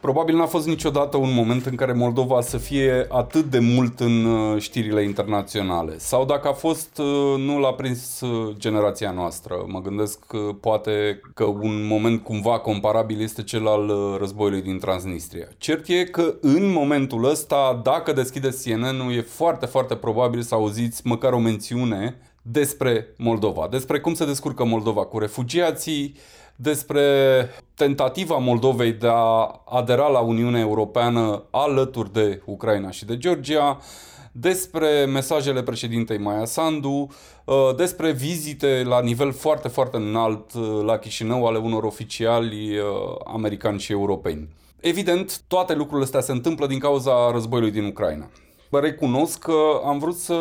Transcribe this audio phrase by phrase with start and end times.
[0.00, 4.24] Probabil n-a fost niciodată un moment în care Moldova să fie atât de mult în
[4.24, 5.98] uh, știrile internaționale.
[5.98, 9.64] Sau dacă a fost, uh, nu l-a prins uh, generația noastră.
[9.66, 15.48] Mă gândesc că poate că un moment cumva comparabil este cel al războiului din Transnistria.
[15.58, 21.06] Cert e că în momentul ăsta, dacă deschideți CNN-ul, e foarte, foarte probabil să auziți
[21.06, 26.14] măcar o mențiune despre Moldova, despre cum se descurcă Moldova cu refugiații,
[26.62, 27.04] despre
[27.74, 33.78] tentativa Moldovei de a adera la Uniunea Europeană alături de Ucraina și de Georgia,
[34.32, 37.08] despre mesajele președintei Maia Sandu,
[37.44, 42.84] uh, despre vizite la nivel foarte, foarte înalt uh, la Chișinău ale unor oficiali uh,
[43.24, 44.48] americani și europeni.
[44.80, 48.30] Evident, toate lucrurile astea se întâmplă din cauza războiului din Ucraina.
[48.68, 50.36] Vă recunosc că am vrut să,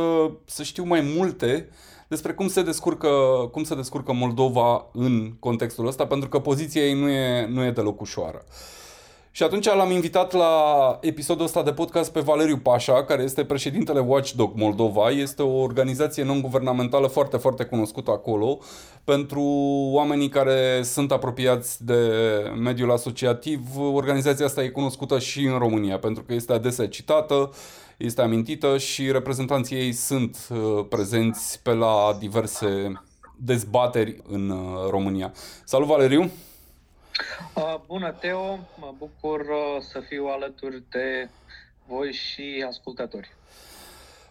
[0.45, 1.69] să știu mai multe
[2.09, 3.09] despre cum se descurcă,
[3.51, 7.71] cum se descurcă Moldova în contextul ăsta, pentru că poziția ei nu e, nu e
[7.71, 8.45] deloc ușoară.
[9.31, 10.53] Și atunci l-am invitat la
[11.01, 15.09] episodul ăsta de podcast pe Valeriu Pașa, care este președintele Watchdog Moldova.
[15.09, 18.59] Este o organizație non-guvernamentală foarte, foarte cunoscută acolo
[19.03, 19.41] pentru
[19.91, 21.95] oamenii care sunt apropiați de
[22.59, 23.59] mediul asociativ.
[23.93, 27.49] Organizația asta e cunoscută și în România, pentru că este adesea citată
[27.97, 33.01] este amintită și reprezentanții ei sunt uh, prezenți pe la diverse
[33.35, 35.33] dezbateri în uh, România.
[35.63, 36.31] Salut, Valeriu!
[37.55, 38.59] Uh, bună, Teo!
[38.79, 39.45] Mă bucur
[39.79, 41.29] să fiu alături de
[41.87, 43.35] voi și ascultători.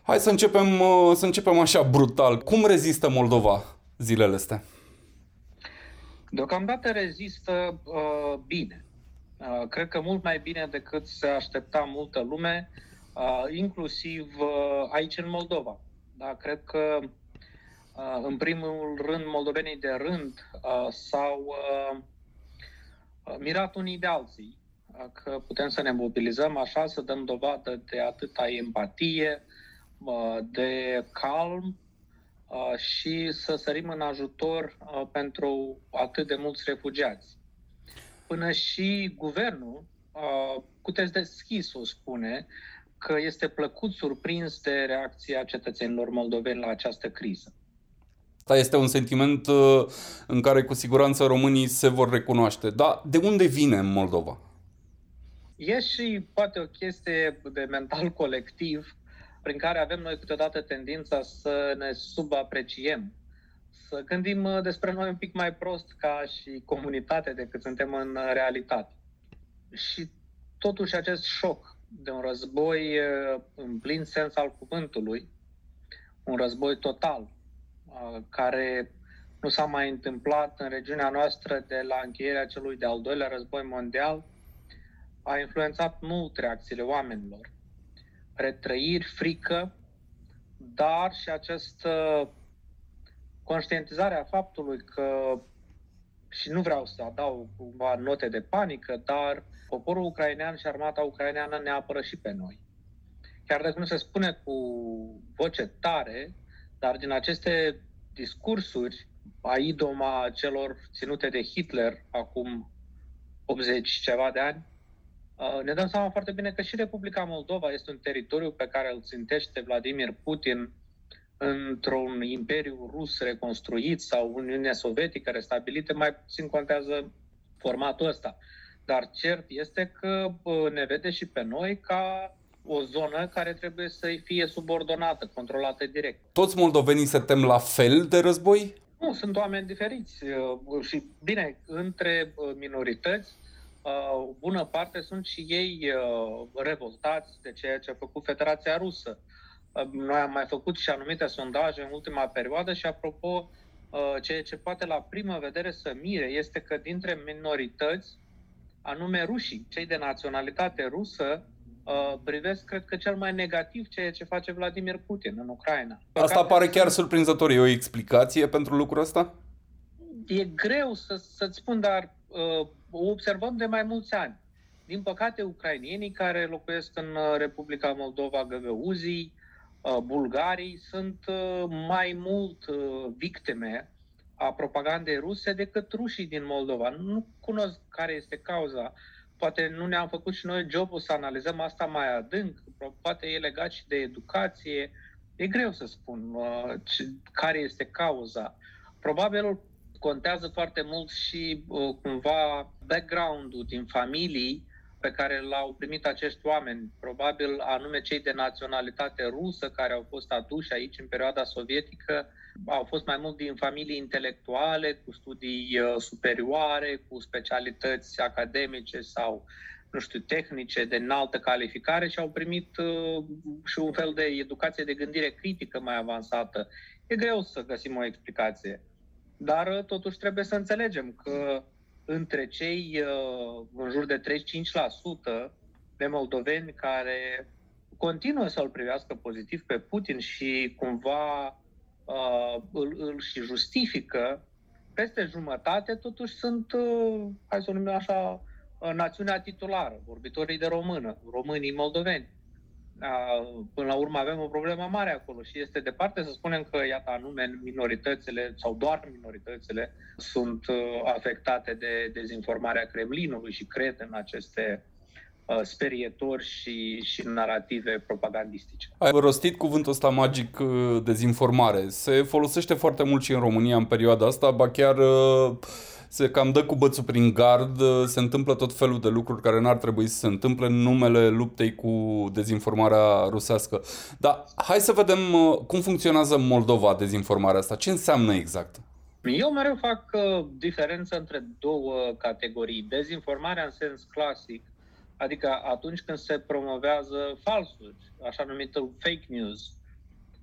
[0.03, 0.83] Hai să începem,
[1.15, 2.39] să începem așa brutal.
[2.39, 3.65] Cum rezistă Moldova
[3.99, 4.63] zilele astea?
[6.31, 8.85] Deocamdată rezistă uh, bine.
[9.37, 12.71] Uh, cred că mult mai bine decât se aștepta multă lume.
[12.75, 12.83] Uh,
[13.19, 15.81] Uh, inclusiv uh, aici în Moldova.
[16.17, 20.51] Da, cred că uh, în primul rând moldovenii de rând
[20.91, 21.55] s-au
[23.39, 24.57] mirat unii de alții
[25.13, 29.43] că putem să ne mobilizăm așa, să dăm dovadă de atâta empatie,
[30.51, 31.79] de calm
[32.77, 34.79] și să sărim în ajutor
[35.13, 37.37] pentru atât de mulți refugiați.
[38.27, 39.85] Până și guvernul,
[40.83, 42.47] cu test deschis o spune,
[42.99, 47.53] că este plăcut surprins de reacția cetățenilor moldoveni la această criză.
[48.49, 49.87] Asta este un sentiment uh,
[50.27, 52.71] în care cu siguranță românii se vor recunoaște.
[52.71, 54.39] Dar de unde vine în Moldova?
[55.57, 58.97] E și poate o chestie de mental colectiv
[59.43, 63.13] prin care avem noi câteodată tendința să ne subapreciem,
[63.89, 68.19] să gândim uh, despre noi un pic mai prost ca și comunitate decât suntem în
[68.33, 68.93] realitate.
[69.73, 70.09] Și
[70.59, 72.99] totuși acest șoc de un război
[73.55, 75.29] în plin sens al cuvântului,
[76.25, 77.37] un război total,
[78.29, 78.91] care
[79.41, 84.25] nu s-a mai întâmplat în regiunea noastră de la încheierea celui de-al doilea război mondial,
[85.23, 87.51] a influențat mult reacțiile oamenilor.
[88.35, 89.73] Retrăiri, frică,
[90.57, 91.93] dar și această
[93.45, 95.41] conștientizare a faptului că,
[96.29, 101.03] și nu vreau să adaug cumva note de panică, dar uh, poporul ucrainean și armata
[101.03, 102.61] ucraineană ne apără și pe noi.
[103.47, 104.55] Chiar dacă nu se spune cu
[105.37, 106.35] voce tare,
[106.79, 107.81] dar din aceste
[108.13, 109.07] discursuri
[109.41, 112.71] a idoma celor ținute de Hitler acum
[113.45, 114.67] 80 ceva de ani,
[115.37, 118.93] uh, ne dăm seama foarte bine că și Republica Moldova este un teritoriu pe care
[118.95, 120.73] îl țintește Vladimir Putin
[121.37, 127.13] într-un imperiu rus reconstruit sau Uniunea Sovietică restabilită, mai puțin contează
[127.57, 128.37] formatul ăsta.
[128.85, 130.35] Dar cert este că
[130.73, 132.37] ne vede și pe noi ca
[132.69, 136.19] o zonă care trebuie să-i fie subordonată, controlată direct.
[136.33, 138.75] Toți moldovenii se tem la fel de război?
[138.99, 140.25] Nu, sunt oameni diferiți.
[140.25, 143.33] Uh, și bine, între uh, minorități,
[143.83, 143.91] o
[144.29, 145.93] uh, bună parte sunt și ei
[146.55, 149.19] revoltați de ceea ce a făcut Federația Rusă.
[149.93, 153.51] Noi am mai făcut și anumite sondaje în ultima perioadă și, apropo,
[154.23, 158.19] ceea ce poate la primă vedere să mire este că dintre minorități,
[158.83, 161.58] anume rușii, cei de naționalitate rusă, uh,
[162.25, 165.99] privesc, cred că, cel mai negativ ceea ce face Vladimir Putin în Ucraina.
[166.13, 167.51] Păcate, asta pare chiar surprinzător.
[167.51, 169.35] E o explicație pentru lucrul ăsta?
[170.27, 174.39] E greu să, să-ți spun, dar uh, o observăm de mai mulți ani.
[174.85, 179.33] Din păcate, ucrainienii care locuiesc în uh, Republica Moldova, găgăuzii,
[179.81, 183.91] uh, bulgarii, sunt uh, mai mult uh, victime
[184.35, 186.89] a propagandei ruse decât rușii din Moldova.
[186.89, 188.93] Nu cunosc care este cauza.
[189.39, 192.59] Poate nu ne-am făcut și noi jobul să analizăm asta mai adânc.
[193.01, 194.91] Poate e legat și de educație.
[195.37, 198.57] E greu să spun uh, ce, care este cauza.
[199.01, 199.59] Probabil
[199.99, 204.67] contează foarte mult și uh, cumva background-ul din familii
[205.01, 210.31] pe care l-au primit acești oameni, probabil anume cei de naționalitate rusă care au fost
[210.31, 212.27] aduși aici în perioada sovietică,
[212.67, 219.45] au fost mai mult din familii intelectuale, cu studii uh, superioare, cu specialități academice sau,
[219.91, 223.25] nu știu, tehnice de înaltă calificare și au primit uh,
[223.65, 226.69] și un fel de educație de gândire critică mai avansată.
[227.07, 228.81] E greu să găsim o explicație.
[229.37, 231.65] Dar uh, totuși trebuie să înțelegem că
[232.05, 235.51] între cei uh, în jur de 35%
[235.97, 237.49] de moldoveni care
[237.97, 241.57] continuă să îl privească pozitiv pe Putin și cumva
[242.09, 244.45] uh, îl, îl și justifică,
[244.95, 248.43] peste jumătate totuși sunt, uh, hai să o numim așa,
[248.79, 252.37] uh, națiunea titulară, vorbitorii de română, românii moldoveni.
[253.75, 257.11] Până la urmă avem o problemă mare acolo și este departe să spunem că, iată,
[257.11, 264.83] anume minoritățile sau doar minoritățile sunt uh, afectate de dezinformarea Kremlinului și cred în aceste
[264.85, 264.88] uh,
[265.63, 268.89] sperietori și, și narrative propagandistice.
[268.99, 271.89] Ai rostit cuvântul ăsta magic uh, dezinformare.
[271.89, 274.97] Se folosește foarte mult și în România în perioada asta, ba chiar
[276.09, 279.77] se cam dă cu bățul prin gard, se întâmplă tot felul de lucruri care n-ar
[279.77, 283.83] trebui să se întâmple în numele luptei cu dezinformarea rusească.
[284.19, 287.77] Dar hai să vedem uh, cum funcționează în Moldova dezinformarea asta.
[287.77, 288.81] Ce înseamnă exact?
[289.23, 292.87] Eu mereu fac uh, diferență între două categorii.
[292.89, 294.63] Dezinformarea în sens clasic,
[295.19, 297.97] adică atunci când se promovează falsuri,
[298.29, 299.73] așa numită fake news,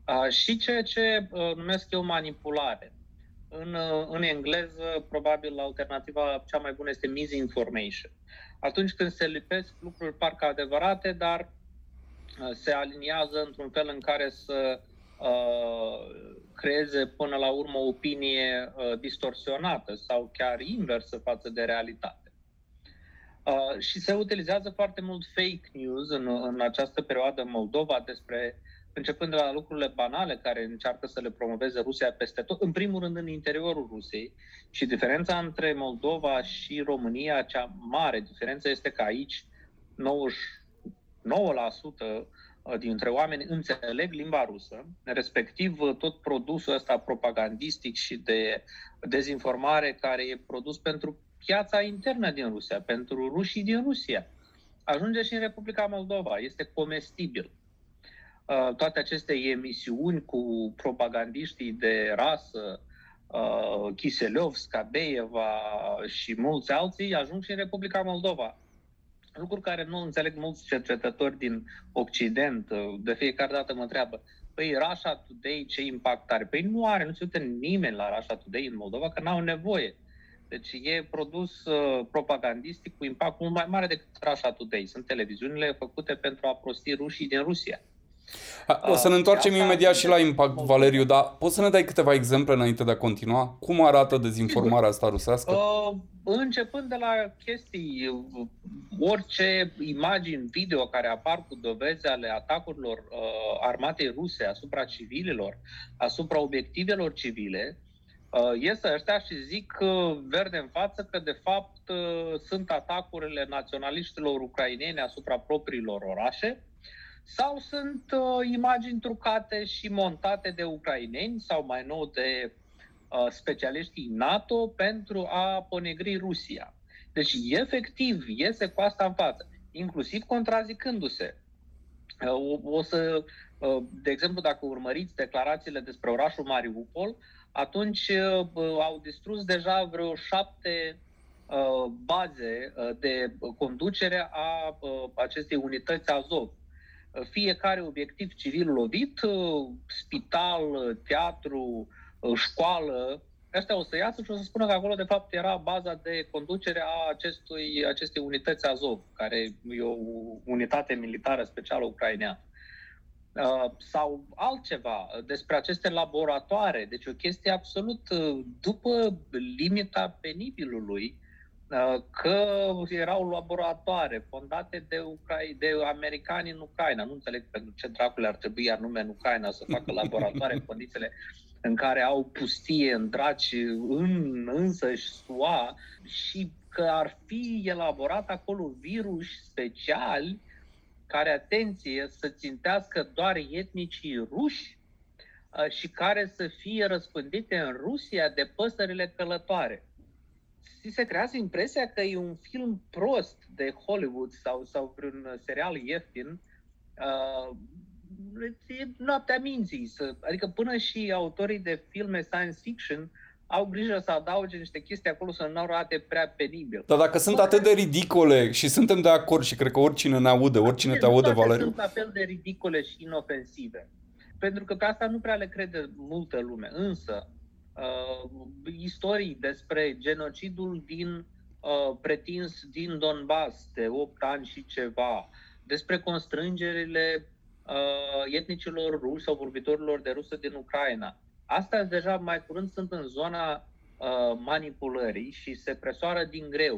[0.08, 2.94] uh, și ceea ce uh, numesc eu manipulare.
[3.50, 3.78] În,
[4.10, 8.12] în engleză, probabil, alternativa cea mai bună este misinformation.
[8.60, 14.30] Atunci când se lipesc lucruri parcă adevărate, dar uh, se aliniază într-un fel în care
[14.30, 14.80] să
[15.20, 16.16] uh,
[16.56, 22.25] creeze până la urmă o opinie uh, distorsionată sau chiar inversă față de realitate.
[23.46, 28.60] Uh, și se utilizează foarte mult fake news în, în această perioadă în Moldova despre
[28.94, 33.02] începând de la lucrurile banale care încearcă să le promoveze Rusia peste tot, în primul
[33.02, 34.34] rând în interiorul Rusiei.
[34.70, 39.46] Și diferența între Moldova și România, cea mare diferență este că aici
[42.74, 48.64] 99% dintre oameni înțeleg limba rusă, respectiv tot produsul ăsta propagandistic și de
[49.00, 54.28] dezinformare care e produs pentru piața internă din Rusia, pentru rușii din Rusia.
[54.84, 57.50] Ajunge și în Republica Moldova, este comestibil.
[58.46, 62.82] Uh, toate aceste emisiuni cu propagandiștii de rasă,
[63.28, 65.60] uh, Kiselov, Skabeyeva
[66.08, 68.58] și mulți alții ajung și în Republica Moldova.
[69.34, 72.70] Lucruri care nu înțeleg mulți cercetători din Occident.
[72.70, 76.46] Uh, de fiecare dată mă întreabă, păi Russia Today ce impact are?
[76.46, 79.96] Păi nu are, nu se uită nimeni la Russia Today în Moldova, că n-au nevoie.
[80.48, 84.86] Deci e produs uh, propagandistic cu impact mult mai mare decât Russia Today.
[84.86, 87.82] Sunt televiziunile făcute pentru a prosti rușii din Rusia.
[88.82, 91.84] O să ne întoarcem uh, imediat și la impact, Valeriu, dar poți să ne dai
[91.84, 93.58] câteva exemple înainte de a continua?
[93.60, 95.52] Cum arată dezinformarea asta rusească?
[95.52, 98.26] Uh, începând de la chestii,
[99.00, 105.58] orice imagini video care apar cu dovezi ale atacurilor uh, armatei ruse asupra civililor,
[105.98, 107.85] asupra obiectivelor civile, uh,
[108.60, 114.42] ies ăștia și zic uh, verde în față că de fapt uh, sunt atacurile naționaliștilor
[114.42, 116.64] ucraineni asupra propriilor orașe,
[117.24, 122.52] sau sunt uh, imagini trucate și montate de ucraineni sau mai nou de
[123.08, 126.74] uh, specialiștii NATO pentru a ponegri Rusia.
[127.14, 131.38] Deci, efectiv, iese cu asta în față, inclusiv contrazicându-se.
[132.22, 133.24] Uh, o, o să,
[133.58, 137.16] uh, de exemplu, dacă urmăriți declarațiile despre orașul Mariupol,
[137.56, 140.98] atunci uh, au distrus deja vreo șapte
[141.46, 144.78] uh, baze uh, de conducere a
[145.16, 146.50] acestei unități Azov
[147.30, 151.88] fiecare obiectiv civil lovit, uh, spital, uh, teatru,
[152.20, 153.22] uh, școală,
[153.58, 156.28] Ăștia o să iasă și o să spună că acolo, de fapt, era baza de
[156.32, 159.38] conducere a acestui, acestei unități Azov, care
[159.70, 159.96] e o
[160.46, 162.40] unitate militară specială ucraineană.
[163.36, 166.86] Uh, sau altceva despre aceste laboratoare.
[166.90, 168.02] Deci o chestie absolut
[168.60, 169.18] după
[169.58, 171.16] limita penibilului
[171.70, 177.04] Uh, că erau laboratoare fondate de, Ucra- de americani în Ucraina.
[177.04, 181.12] Nu înțeleg pentru ce dracule ar trebui anume în Ucraina să facă laboratoare în condițiile
[181.62, 183.54] în care au pustie în draci
[183.88, 190.40] în însăși SUA și că ar fi elaborat acolo virus speciali
[191.08, 194.78] care, atenție, să țintească doar etnicii ruși
[195.50, 199.84] uh, și care să fie răspândite în Rusia de păsările călătoare
[200.86, 205.76] ți se creează impresia că e un film prost de Hollywood sau, sau vreun serial
[205.76, 206.40] ieftin,
[207.00, 207.58] uh,
[208.68, 209.86] e noaptea minții.
[209.86, 213.12] Să, adică până și autorii de filme science fiction
[213.48, 216.84] au grijă să adauge niște chestii acolo să nu arate prea penibil.
[216.88, 220.30] Dar dacă sunt atât de ridicole și suntem de acord și cred că oricine ne
[220.30, 221.64] aude, oricine te aude, Valeriu...
[221.64, 223.90] sunt la fel de ridicole și inofensive.
[224.40, 226.70] Pentru că pe asta nu prea le crede multă lume.
[226.72, 227.28] Însă,
[227.76, 228.30] uh,
[228.78, 231.26] istorii despre genocidul din
[231.60, 235.30] uh, pretins din Donbass de 8 ani și ceva,
[235.64, 237.32] despre constrângerile
[237.68, 241.18] uh, etnicilor ruși sau vorbitorilor de rusă din Ucraina.
[241.46, 246.76] Astea deja mai curând sunt în zona uh, manipulării și se presoară din greu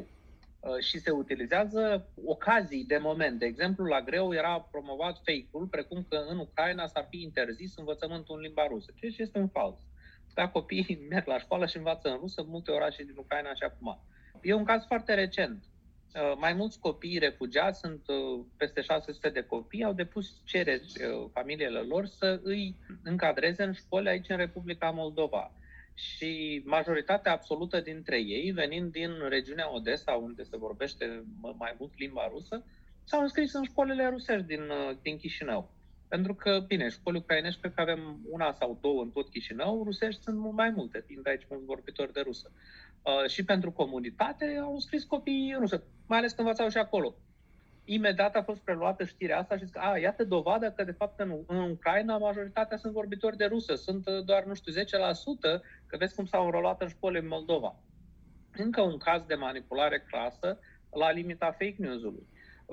[0.60, 3.40] uh, și se utilizează ocazii de moment.
[3.40, 8.36] De exemplu, la greu era promovat fake-ul, precum că în Ucraina s-ar fi interzis învățământul
[8.36, 9.78] în limba rusă, ceea ce este un fals.
[10.34, 14.00] Da, copiii merg la școală și învață în rusă multe orașe din Ucraina și acum.
[14.42, 15.64] E un caz foarte recent.
[16.18, 21.30] Uh, mai mulți copii refugiați, sunt uh, peste 600 de copii, au depus cereri uh,
[21.34, 25.52] familiile lor să îi încadreze în școli aici în Republica Moldova.
[25.94, 31.24] Și majoritatea absolută dintre ei, venind din regiunea Odessa, unde se vorbește
[31.58, 32.64] mai mult limba rusă,
[33.04, 34.72] s-au înscris în școlile rusești din,
[35.02, 35.70] din Chișinău.
[36.08, 40.22] Pentru că, bine, școli ucrainești, cred că avem una sau două în tot Chișinău, rusești
[40.22, 42.52] sunt mult mai multe, fiind aici mulți vorbitori de rusă.
[43.08, 47.16] Uh, și pentru comunitate au scris copiii rusă, mai ales că învățau și acolo.
[47.86, 51.44] Imediat a fost preluată știrea asta și zic, a, iată dovadă că, de fapt, în,
[51.48, 54.76] în Ucraina majoritatea sunt vorbitori de rusă, sunt uh, doar, nu știu, 10%,
[55.86, 57.76] că vezi cum s-au înrolat în școli în Moldova.
[58.52, 60.60] Încă un caz de manipulare clasă
[60.92, 62.28] la limita fake news-ului.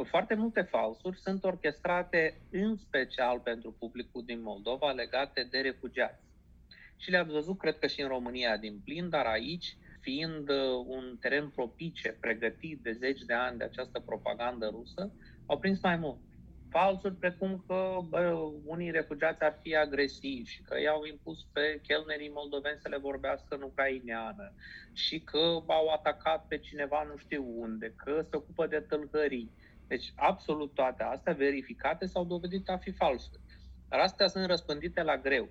[0.05, 6.23] Foarte multe falsuri sunt orchestrate în special pentru publicul din Moldova legate de refugiați.
[6.97, 11.17] Și le-ați văzut, cred că și în România din plin, dar aici fiind uh, un
[11.21, 15.13] teren propice, pregătit de zeci de ani de această propagandă rusă,
[15.47, 16.19] au prins mai mult.
[16.71, 22.31] Falsuri precum că bă, unii refugiați ar fi agresivi și că i-au impus pe chelnerii
[22.35, 24.53] moldoveni să le vorbească în ucraineană
[24.93, 29.51] și că au atacat pe cineva nu știu unde, că se ocupă de tâlhării.
[29.87, 33.31] Deci absolut toate astea verificate s-au dovedit a fi false.
[33.89, 35.49] Dar astea sunt răspândite la greu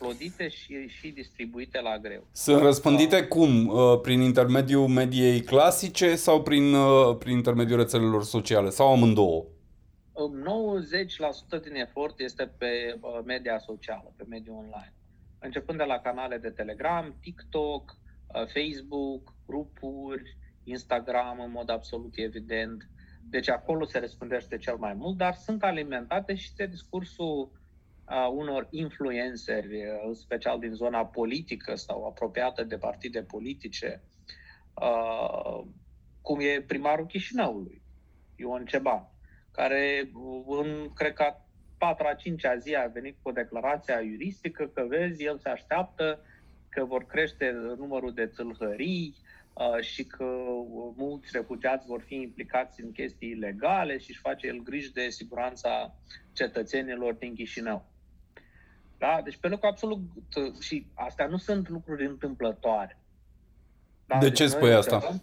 [0.00, 2.26] explodite și, și distribuite la greu.
[2.32, 3.66] Sunt răspândite cum?
[3.66, 8.70] Uh, prin intermediul mediei clasice sau prin, uh, prin intermediul rețelelor sociale?
[8.70, 9.44] Sau amândouă?
[11.58, 14.94] 90% din efort este pe uh, media socială, pe mediul online.
[15.38, 17.98] Începând de la canale de Telegram, TikTok,
[18.32, 22.88] Facebook, grupuri, Instagram în mod absolut evident.
[23.30, 27.59] Deci acolo se răspândește cel mai mult, dar sunt alimentate și de discursul a
[28.32, 34.02] unor influenceri, în special din zona politică sau apropiată de partide politice,
[36.20, 37.82] cum e primarul Chișinăului,
[38.36, 39.08] Ion Ceban,
[39.52, 40.10] care
[40.46, 41.34] în, cred că,
[41.78, 46.24] patra, cincea zi a venit cu declarația juristică că, vezi, el se așteaptă
[46.68, 49.16] că vor crește numărul de țâlhării
[49.80, 50.24] și că
[50.96, 55.94] mulți refugiați vor fi implicați în chestii ilegale și își face el griji de siguranța
[56.32, 57.89] cetățenilor din Chișinău.
[59.00, 59.20] Da?
[59.24, 60.00] Deci pe loc absolut,
[60.60, 62.98] și astea nu sunt lucruri întâmplătoare.
[64.06, 64.18] Da?
[64.18, 65.20] De deci ce spui asta?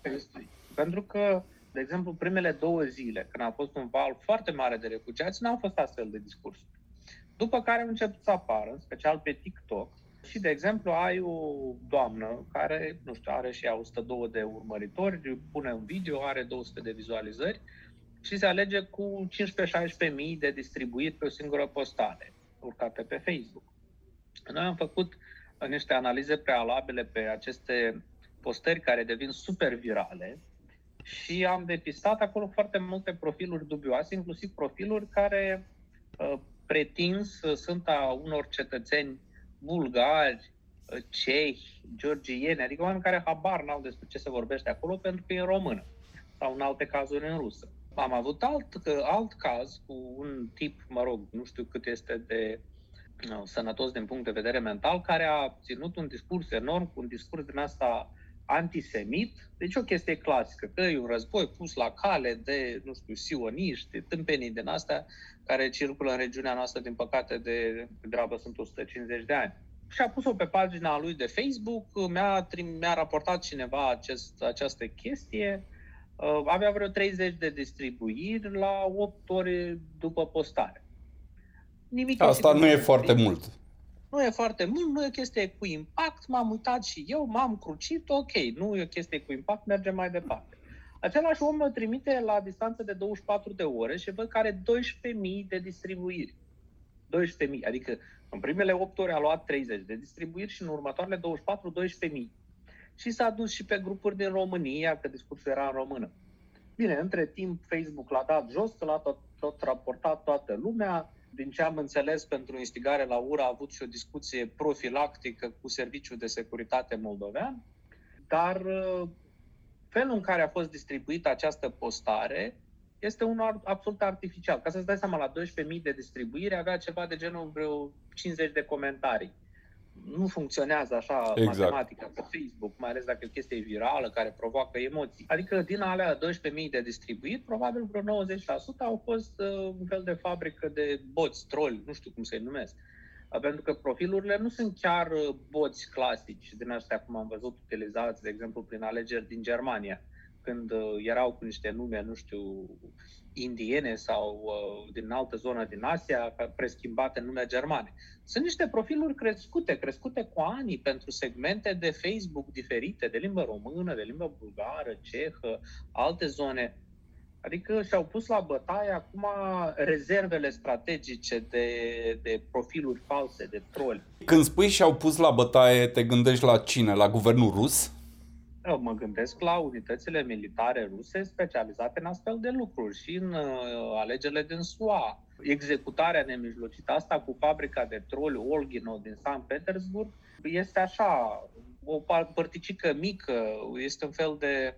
[0.75, 4.87] Pentru că, de exemplu, primele două zile, când a fost un val foarte mare de
[4.87, 6.67] refugiați, n-au fost astfel de discursuri.
[7.35, 9.89] După care au început să apară, în special pe TikTok,
[10.23, 11.53] și, de exemplu, ai o
[11.89, 16.79] doamnă care, nu știu, are și ea 102 de urmăritori, pune un video, are 200
[16.79, 17.61] de vizualizări
[18.21, 19.27] și se alege cu
[20.09, 23.63] 15-16 mii de distribuit pe o singură postare urcate pe Facebook.
[24.53, 25.17] Noi am făcut
[25.67, 28.03] niște analize prealabile pe aceste
[28.41, 30.39] postări care devin super virale
[31.03, 35.67] și am depistat acolo foarte multe profiluri dubioase, inclusiv profiluri care
[36.17, 36.33] uh,
[36.65, 39.19] pretins sunt a unor cetățeni
[39.59, 40.51] bulgari,
[40.93, 45.33] uh, cehi, georgieni, adică oameni care habar n-au despre ce se vorbește acolo pentru că
[45.33, 45.85] e în română
[46.37, 47.67] sau în alte cazuri în rusă.
[47.97, 48.67] Am avut alt,
[49.03, 52.59] alt caz cu un tip, mă rog, nu știu cât este de
[53.31, 57.45] uh, sănătos din punct de vedere mental, care a ținut un discurs enorm, un discurs
[57.45, 58.13] din asta
[58.45, 63.13] antisemit, deci o chestie clasică, că e un război pus la cale de, nu știu,
[63.13, 65.05] sioniști, tâmpenii din astea,
[65.45, 69.53] care circulă în regiunea noastră, din păcate, de grabă sunt 150 de ani.
[69.89, 72.47] Și a pus-o pe pagina lui de Facebook, mi-a,
[72.79, 75.76] mi-a raportat cineva acest, această chestie, Uh,
[76.45, 80.83] avea vreo 30 de distribuiri la 8 ore după postare.
[81.87, 83.51] Nimic Asta nu e foarte mult.
[84.11, 87.57] Nu e foarte mult, nu e o chestie cu impact, m-am uitat și eu, m-am
[87.57, 90.57] crucit, ok, nu e o chestie cu impact, mergem mai departe.
[90.99, 94.61] Același om mă trimite la distanță de 24 de ore și văd că are 12.000
[95.47, 96.35] de distribuiri.
[97.05, 97.97] 12.000, adică
[98.29, 101.73] în primele 8 ore a luat 30 de distribuiri și în următoarele 24,
[102.05, 102.27] 12.000.
[102.97, 106.11] Și s-a dus și pe grupuri din România, că discursul era în română.
[106.75, 111.11] Bine, între timp Facebook l-a dat jos, că l-a tot, tot raportat toată lumea.
[111.29, 115.67] Din ce am înțeles, pentru instigare la ură a avut și o discuție profilactică cu
[115.67, 117.63] Serviciul de Securitate Moldovean,
[118.27, 119.09] dar uh,
[119.87, 122.57] felul în care a fost distribuită această postare
[122.99, 124.59] este unul absolut artificial.
[124.61, 128.63] Ca să-ți dai seama, la 12.000 de distribuire avea ceva de genul vreo 50 de
[128.63, 129.33] comentarii.
[130.17, 131.57] Nu funcționează așa exact.
[131.57, 135.25] matematica pe Facebook, mai ales dacă e o chestie virală care provoacă emoții.
[135.27, 136.19] Adică din alea 12.000
[136.71, 138.37] de distribuit, probabil vreo 90%
[138.77, 142.75] au fost uh, un fel de fabrică de boți, troli, nu știu cum să-i numesc.
[143.29, 147.57] Uh, pentru că profilurile nu sunt chiar uh, boți clasici din astea, cum am văzut
[147.63, 150.01] utilizați, de exemplu, prin alegeri din Germania.
[150.01, 150.16] Uh,
[150.47, 152.69] când uh, erau cu niște nume, nu știu,
[153.33, 157.93] indiene sau uh, din altă zonă din Asia, preschimbate în nume germane.
[158.23, 163.95] Sunt niște profiluri crescute, crescute cu ani pentru segmente de Facebook diferite, de limbă română,
[163.95, 165.59] de limbă bulgară, cehă,
[165.91, 166.77] alte zone.
[167.41, 169.25] Adică și-au pus la bătaie acum
[169.75, 171.67] rezervele strategice de,
[172.21, 174.01] de profiluri false, de troli.
[174.25, 176.93] Când spui și-au pus la bătaie, te gândești la cine?
[176.93, 177.91] La guvernul rus?
[178.75, 183.45] Mă gândesc la unitățile militare ruse specializate în astfel de lucruri și în uh,
[183.99, 185.23] alegerile din SUA.
[185.41, 191.43] Executarea nemijlocită asta cu fabrica de troli Olgino din Sankt Petersburg este așa,
[191.83, 191.99] o
[192.33, 193.43] părticică mică,
[193.77, 194.75] este un fel de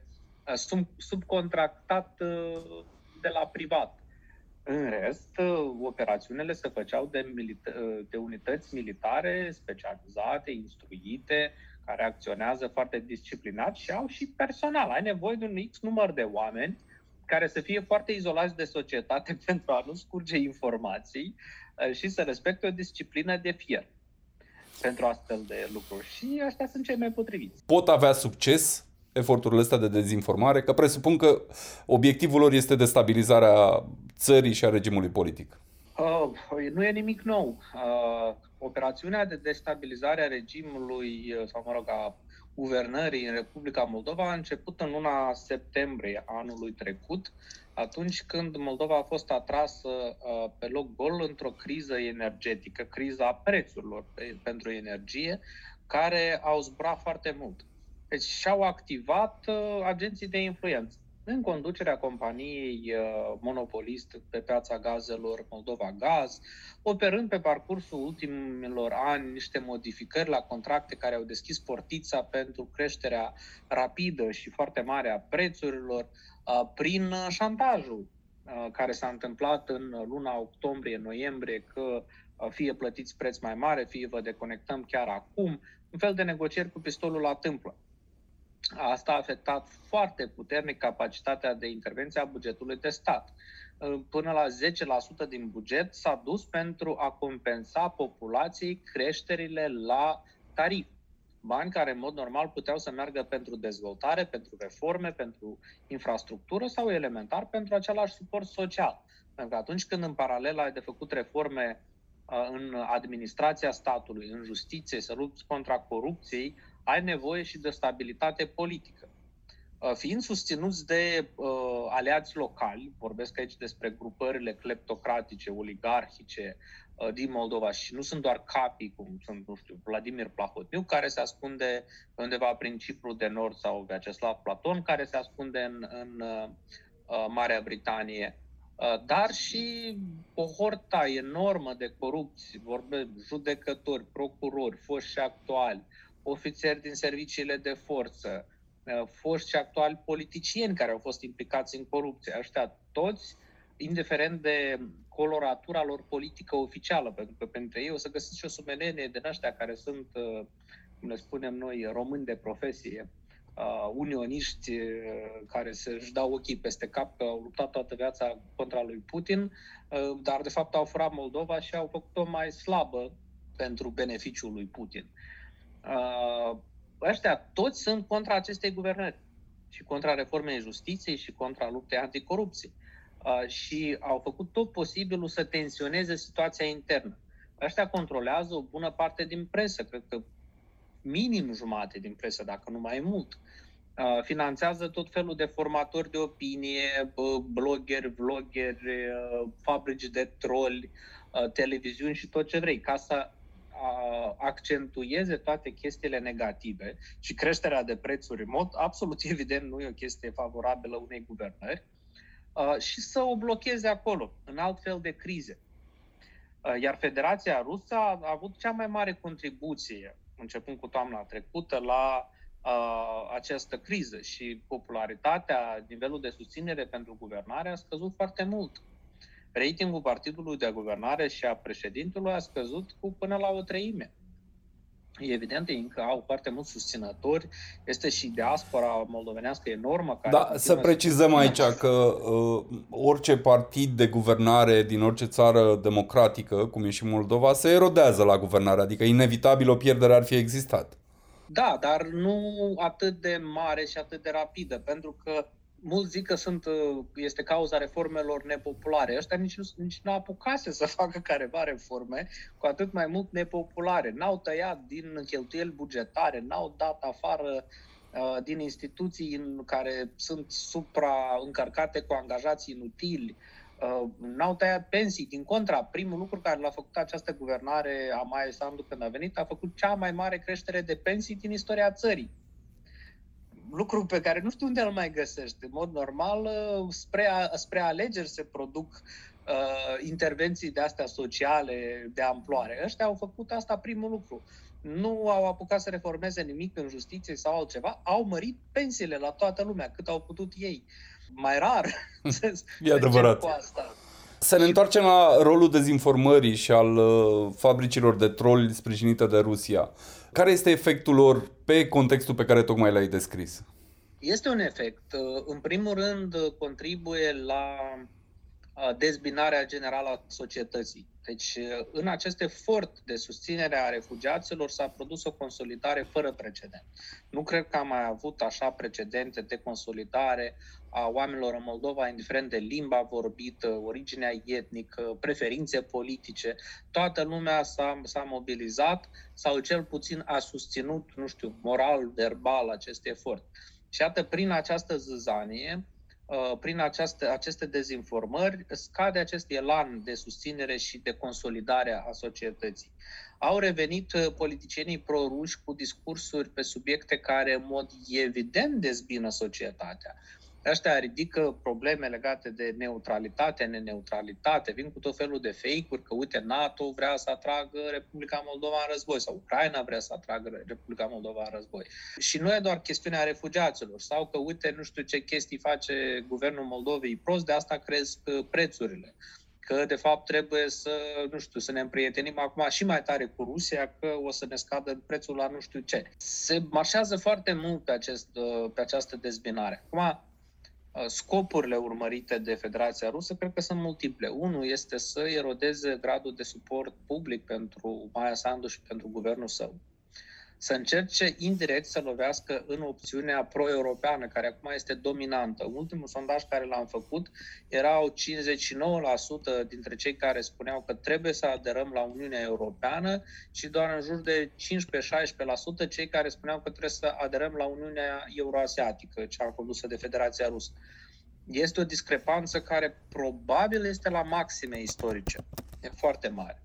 [0.47, 2.83] uh, sub, subcontractat uh,
[3.21, 3.99] de la privat.
[4.63, 11.53] În rest, uh, operațiunile se făceau de, milita- uh, de unități militare specializate, instruite,
[11.89, 14.89] care acționează foarte disciplinat și au și personal.
[14.89, 16.77] Ai nevoie de un X număr de oameni
[17.25, 22.21] care să fie foarte izolați de societate pentru a nu scurge informații uh, și să
[22.21, 23.85] respecte o disciplină de fier
[24.81, 26.05] pentru astfel de lucruri.
[26.05, 27.63] Și ăștia sunt cei mai potriviți.
[27.65, 31.41] Pot avea succes eforturile astea de dezinformare, că presupun că
[31.85, 33.83] obiectivul lor este destabilizarea
[34.17, 35.59] țării și a regimului politic.
[35.97, 37.57] Uh, nu e nimic nou.
[37.73, 42.15] Uh, operațiunea de destabilizare a regimului, uh, sau mă rog, a
[42.55, 47.33] guvernării în Republica Moldova a început în luna septembrie anului trecut,
[47.73, 54.05] atunci când Moldova a fost atrasă uh, pe loc gol într-o criză energetică, criza prețurilor
[54.13, 55.39] pe, pentru energie,
[55.87, 57.65] care au zburat foarte mult.
[58.07, 65.45] Deci și-au activat uh, agenții de influență în conducerea companiei uh, monopolist pe piața gazelor
[65.49, 66.39] Moldova Gaz,
[66.81, 73.33] operând pe parcursul ultimilor ani niște modificări la contracte care au deschis portița pentru creșterea
[73.67, 78.07] rapidă și foarte mare a prețurilor uh, prin șantajul
[78.45, 82.03] uh, care s-a întâmplat în luna octombrie-noiembrie, că
[82.49, 86.79] fie plătiți preț mai mare, fie vă deconectăm chiar acum, un fel de negocieri cu
[86.79, 87.75] pistolul la tâmplă.
[88.77, 93.33] Asta a afectat foarte puternic capacitatea de intervenție a bugetului de stat.
[94.09, 94.45] Până la
[95.25, 100.87] 10% din buget s-a dus pentru a compensa populației creșterile la tarif.
[101.41, 106.89] Bani care, în mod normal, puteau să meargă pentru dezvoltare, pentru reforme, pentru infrastructură sau,
[106.89, 109.01] elementar, pentru același suport social.
[109.35, 111.81] Pentru că atunci când, în paralel, ai de făcut reforme
[112.51, 116.55] în administrația statului, în justiție, să lupți contra corupției,
[116.89, 119.09] ai nevoie și de stabilitate politică.
[119.79, 121.47] Uh, fiind susținuți de uh,
[121.89, 126.57] aliați locali, vorbesc aici despre grupările cleptocratice, oligarhice
[126.95, 131.07] uh, din Moldova și nu sunt doar capii, cum sunt, nu știu, Vladimir Plahotniuc, care
[131.07, 136.21] se ascunde undeva prin Cipru de Nord sau Vyacheslav Platon, care se ascunde în, în
[136.21, 136.49] uh,
[137.05, 138.37] uh Marea Britanie,
[138.75, 139.97] uh, dar și
[140.33, 145.83] o horta enormă de corupți, vorbe judecători, procurori, foști și actuali,
[146.23, 148.47] ofițeri din serviciile de forță,
[148.83, 152.35] uh, foști și actuali politicieni care au fost implicați în corupție.
[152.39, 153.37] Ăștia toți,
[153.77, 158.47] indiferent de coloratura lor politică oficială, pentru că pentru ei o să găsiți și o
[158.47, 160.45] sumenenie din ăștia care sunt, uh,
[160.99, 163.09] cum le spunem noi, români de profesie,
[163.55, 164.71] uh, unioniști
[165.47, 169.51] care să-și dau ochii peste cap că au luptat toată viața contra lui Putin,
[170.21, 173.11] dar de fapt au furat Moldova și au făcut-o mai slabă
[173.55, 175.38] pentru beneficiul lui Putin uh,
[177.01, 179.17] ăștia toți sunt contra acestei guvernări
[179.69, 182.71] și contra reformei justiției și contra luptei anticorupție.
[183.23, 187.17] Uh, și au făcut tot posibilul să tensioneze situația internă.
[187.61, 190.21] ăștia controlează o bună parte din presă, cred că
[191.01, 193.39] minim jumate din presă, dacă nu mai mult.
[193.97, 197.13] Uh, finanțează tot felul de formatori de opinie,
[197.45, 200.89] blogeri, vloggeri, uh, fabrici de troli,
[201.31, 203.31] uh, televiziuni și tot ce vrei, ca să
[204.37, 209.93] accentueze toate chestiile negative și creșterea de prețuri în mod absolut evident nu e o
[209.93, 211.83] chestie favorabilă unei guvernări
[212.79, 215.59] și să o blocheze acolo, în alt fel de crize.
[216.81, 222.29] Iar Federația Rusă a avut cea mai mare contribuție, începând cu toamna trecută, la
[222.65, 228.81] uh, această criză și popularitatea, nivelul de susținere pentru guvernare a scăzut foarte mult.
[229.51, 234.11] Ratingul partidului de guvernare și a președintelui a scăzut cu până la o treime.
[235.19, 237.47] E evident, încă au foarte mulți susținători,
[237.85, 240.19] este și diaspora moldovenească enormă.
[240.21, 246.65] Care da, să precizăm aici că uh, orice partid de guvernare din orice țară democratică,
[246.65, 250.97] cum e și Moldova, se erodează la guvernare, adică inevitabil o pierdere ar fi existat.
[251.45, 252.41] Da, dar nu
[252.77, 255.47] atât de mare și atât de rapidă, pentru că
[255.81, 259.15] mulți zic că sunt, uh, este cauza reformelor nepopulare.
[259.17, 264.11] Ăștia nici nu, nici nu apucase să facă careva reforme, cu atât mai mult nepopulare.
[264.15, 267.65] N-au tăiat din cheltuieli bugetare, n-au dat afară
[268.13, 273.35] uh, din instituții în care sunt supra-încărcate cu angajați inutili,
[273.81, 275.25] uh, n-au tăiat pensii.
[275.25, 279.37] Din contra, primul lucru care l-a făcut această guvernare a Maia Sandu când a venit,
[279.37, 282.31] a făcut cea mai mare creștere de pensii din istoria țării
[283.71, 285.57] lucru pe care nu știu unde îl mai găsești.
[285.59, 292.09] În mod normal, uh, spre, a, spre alegeri se produc uh, intervenții de astea sociale
[292.13, 292.81] de amploare.
[292.83, 294.43] Ăștia au făcut asta primul lucru.
[294.81, 299.63] Nu au apucat să reformeze nimic în justiție sau altceva, au mărit pensiile la toată
[299.63, 300.83] lumea, cât au putut ei.
[301.33, 301.85] Mai rar
[302.81, 303.39] e adevărat.
[303.39, 303.93] cu asta.
[304.39, 309.91] Să ne întoarcem la rolul dezinformării și al uh, fabricilor de troli sprijinite de Rusia.
[310.31, 313.63] Care este efectul lor pe contextul pe care tocmai l-ai descris?
[314.19, 315.13] Este un efect.
[315.13, 318.07] Uh, în primul rând, uh, contribuie la uh,
[318.97, 321.07] dezbinarea generală a societății.
[321.25, 321.57] Deci,
[321.91, 326.83] în acest efort de susținere a refugiaților s-a produs o consolidare fără precedent.
[327.29, 330.55] Nu cred că am mai avut așa precedente de consolidare
[330.89, 336.55] a oamenilor în Moldova, indiferent de limba vorbită, originea etnică, preferințe politice.
[336.91, 343.05] Toată lumea s-a, s-a mobilizat sau cel puțin a susținut, nu știu, moral, verbal acest
[343.05, 343.43] efort.
[343.89, 345.98] Și iată, prin această zăzanie, Uh,
[346.59, 352.91] prin această, aceste dezinformări scade acest elan de susținere și de consolidare a societății.
[353.39, 360.15] Au revenit uh, politicienii proruși cu discursuri pe subiecte care în mod evident dezbină societatea.
[360.65, 366.39] Ăștia ridică probleme legate de neutralitate, neneutralitate, vin cu tot felul de fake-uri, că uite,
[366.45, 371.41] NATO vrea să atragă Republica Moldova în război sau Ucraina vrea să atragă Republica Moldova
[371.43, 371.85] în război.
[372.17, 376.65] Și nu e doar chestiunea refugiaților sau că uite, nu știu ce chestii face guvernul
[376.65, 379.15] Moldovei prost, de asta cresc uh, prețurile
[379.59, 380.91] că de fapt trebuie să,
[381.31, 384.55] nu știu, să ne împrietenim acum și mai tare cu Rusia, că o să ne
[384.55, 386.03] scadă prețul la nu știu ce.
[386.17, 389.83] Se marșează foarte mult pe, acest, uh, pe această dezbinare.
[389.85, 390.28] Acum, Uh,
[391.07, 394.27] scopurile urmărite de Federația Rusă cred că sunt multiple.
[394.27, 399.75] Unul este să erodeze gradul de suport public pentru Maia Sandu și pentru guvernul său.
[400.61, 405.65] Să încerce indirect să lovească în opțiunea pro-europeană, care acum este dominantă.
[405.73, 407.31] Ultimul sondaj care l-am făcut
[407.67, 408.13] erau
[409.63, 414.01] 59% dintre cei care spuneau că trebuie să aderăm la Uniunea Europeană și doar în
[414.01, 414.51] jur de
[415.85, 420.47] 15-16% cei care spuneau că trebuie să aderăm la Uniunea Euroasiatică, cea condusă de Federația
[420.47, 420.71] Rusă.
[421.51, 425.37] Este o discrepanță care probabil este la maxime istorice.
[425.81, 426.61] E foarte mare.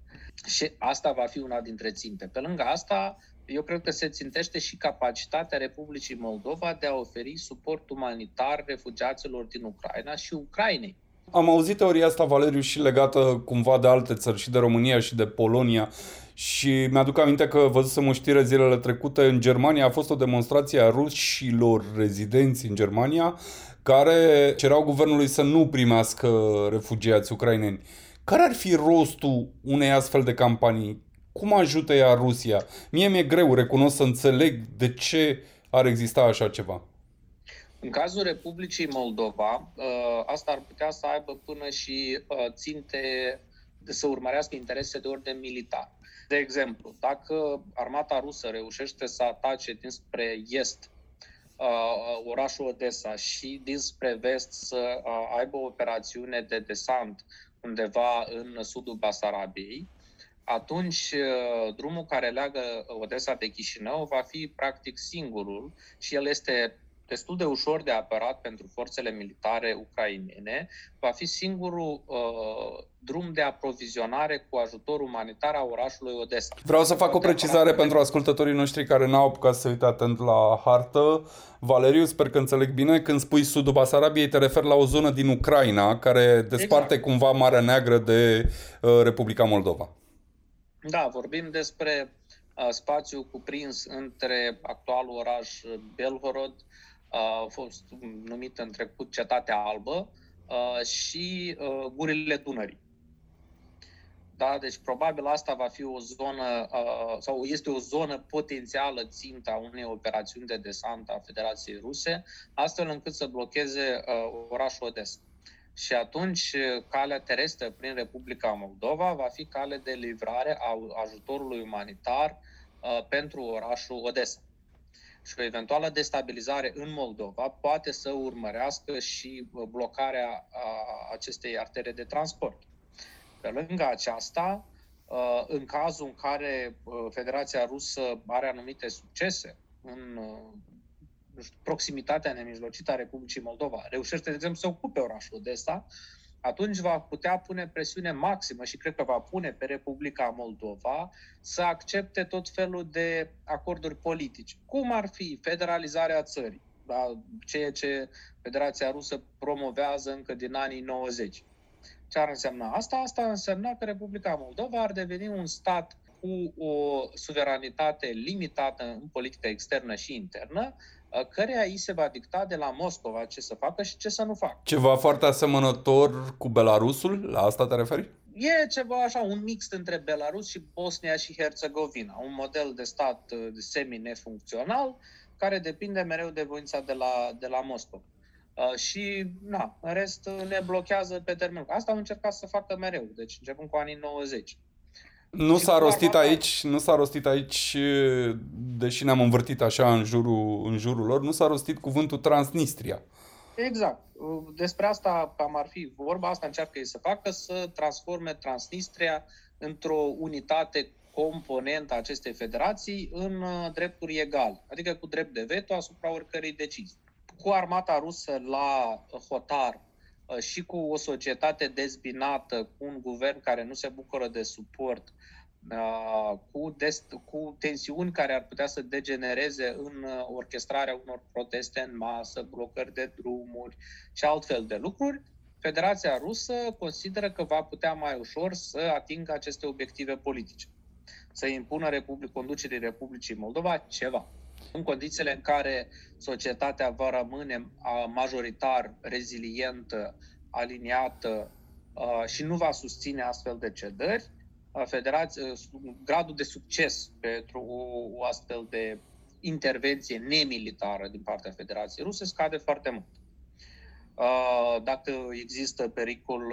[0.46, 2.28] Și asta va fi una dintre ținte.
[2.32, 7.36] Pe lângă asta, eu cred că se țintește și capacitatea Republicii Moldova de a oferi
[7.36, 10.96] suport umanitar refugiaților din Ucraina și Ucrainei.
[11.30, 15.14] Am auzit teoria asta, Valeriu, și legată cumva de alte țări, și de România și
[15.14, 15.88] de Polonia.
[16.34, 19.86] Și mi-aduc aminte că văzusem o știre zilele trecute în Germania.
[19.86, 23.38] A fost o demonstrație a rușilor rezidenți în Germania
[23.82, 26.28] care cereau guvernului să nu primească
[26.70, 27.80] refugiați ucraineni.
[28.24, 31.02] Care ar fi rostul unei astfel de campanii?
[31.40, 32.66] Cum ajută ea Rusia?
[32.90, 36.82] Mie mi-e greu, recunosc să înțeleg de ce ar exista așa ceva.
[37.80, 43.00] În cazul Republicii Moldova, ă, asta ar putea să aibă până și ă, ținte
[43.84, 45.90] să urmărească interese de ordine militar.
[46.28, 50.90] De exemplu, dacă armata rusă reușește să atace dinspre est
[51.58, 51.66] ă,
[52.24, 55.00] orașul Odessa și dinspre vest să
[55.38, 57.24] aibă o operațiune de desant
[57.60, 59.88] undeva în sudul Basarabiei,
[60.44, 62.60] atunci uh, drumul care leagă
[63.00, 68.40] Odessa de Chișinău va fi practic singurul și el este destul de ușor de apărat
[68.40, 75.68] pentru forțele militare ucrainene, va fi singurul uh, drum de aprovizionare cu ajutor umanitar a
[75.70, 76.54] orașului Odessa.
[76.62, 80.60] Vreau să fac o precizare pentru ascultătorii noștri care n-au apucat să uite atent la
[80.64, 81.30] hartă.
[81.58, 85.28] Valeriu, sper că înțeleg bine, când spui sudul Basarabiei, te referi la o zonă din
[85.28, 87.02] Ucraina care desparte exact.
[87.02, 89.88] cumva Marea Neagră de uh, Republica Moldova.
[90.88, 92.12] Da, vorbim despre
[92.54, 95.60] uh, spațiu cuprins între actualul oraș
[95.94, 96.54] Belgorod,
[97.08, 97.82] a fost
[98.24, 100.12] numită în trecut Cetatea Albă
[100.84, 101.56] și
[101.94, 102.80] gurile Dunării.
[104.36, 104.58] Da?
[104.58, 106.68] Deci probabil asta va fi o zonă
[107.18, 112.88] sau este o zonă potențială țintă a unei operațiuni de desant a Federației Ruse, astfel
[112.88, 114.00] încât să blocheze
[114.48, 115.18] orașul Odessa.
[115.74, 116.56] Și atunci
[116.88, 122.38] calea terestră prin Republica Moldova va fi cale de livrare a ajutorului umanitar
[123.08, 124.40] pentru orașul Odessa
[125.26, 130.48] și o eventuală destabilizare în Moldova poate să urmărească și uh, blocarea
[131.12, 132.62] acestei artere de transport.
[133.40, 134.64] Pe lângă aceasta,
[135.06, 140.20] uh, în cazul în care uh, Federația Rusă are anumite succese în
[141.62, 145.86] proximitatea nemijlocită a Republicii Moldova, reușește, de exemplu, să ocupe orașul Odessa,
[146.40, 151.62] atunci va putea pune presiune maximă și cred că va pune pe Republica Moldova să
[151.62, 154.56] accepte tot felul de acorduri politice.
[154.66, 157.22] Cum ar fi federalizarea țării, da?
[157.46, 158.08] ceea ce
[158.42, 161.44] Federația Rusă promovează încă din anii 90.
[162.08, 162.96] Ce ar însemna asta?
[162.96, 169.48] Asta însemna că Republica Moldova ar deveni un stat cu o suveranitate limitată în politica
[169.48, 170.74] externă și internă,
[171.30, 174.34] căreia îi se va dicta de la Moscova ce să facă și ce să nu
[174.34, 174.60] facă.
[174.62, 177.30] Ceva foarte asemănător cu Belarusul?
[177.30, 178.10] La asta te referi?
[178.34, 183.30] E ceva așa, un mix între Belarus și Bosnia și Herțegovina, un model de stat
[183.32, 184.96] uh, semi-nefuncțional
[185.36, 188.02] care depinde mereu de voința de la, de la Moscova.
[188.54, 191.64] Uh, și, na, în rest uh, ne blochează pe termen.
[191.68, 194.58] Asta au încercat să facă mereu, deci începând cu anii 90.
[195.34, 197.76] Nu s-a rostit aici, nu s-a rostit aici,
[198.76, 203.02] deși ne-am învârtit așa în jurul, în jurul lor, nu s-a rostit cuvântul Transnistria.
[203.54, 203.98] Exact.
[204.56, 209.24] Despre asta cam ar fi vorba, asta încearcă ei să facă, să transforme Transnistria
[209.58, 215.74] într-o unitate componentă a acestei federații în uh, drepturi egale, adică cu drept de veto
[215.74, 216.98] asupra oricărei decizii.
[217.42, 219.93] Cu armata rusă la hotar uh,
[220.40, 225.12] și cu o societate dezbinată, cu un guvern care nu se bucură de suport,
[225.70, 231.80] Uh, cu, dest- cu tensiuni care ar putea să degenereze în uh, orchestrarea unor proteste
[231.80, 233.76] în masă, blocări de drumuri
[234.12, 235.22] și altfel de lucruri,
[235.58, 240.66] Federația Rusă consideră că va putea mai ușor să atingă aceste obiective politice,
[241.32, 244.28] să impună Republic, conducerii Republicii Moldova ceva.
[244.72, 247.66] În condițiile în care societatea va rămâne
[248.14, 250.14] majoritar rezilientă,
[250.50, 251.50] aliniată
[251.94, 254.30] uh, și nu va susține astfel de cedări,
[254.86, 255.52] federație,
[256.04, 258.98] gradul de succes pentru o, o astfel de
[259.40, 263.06] intervenție nemilitară din partea Federației Ruse scade foarte mult.
[264.84, 266.52] Dacă există pericol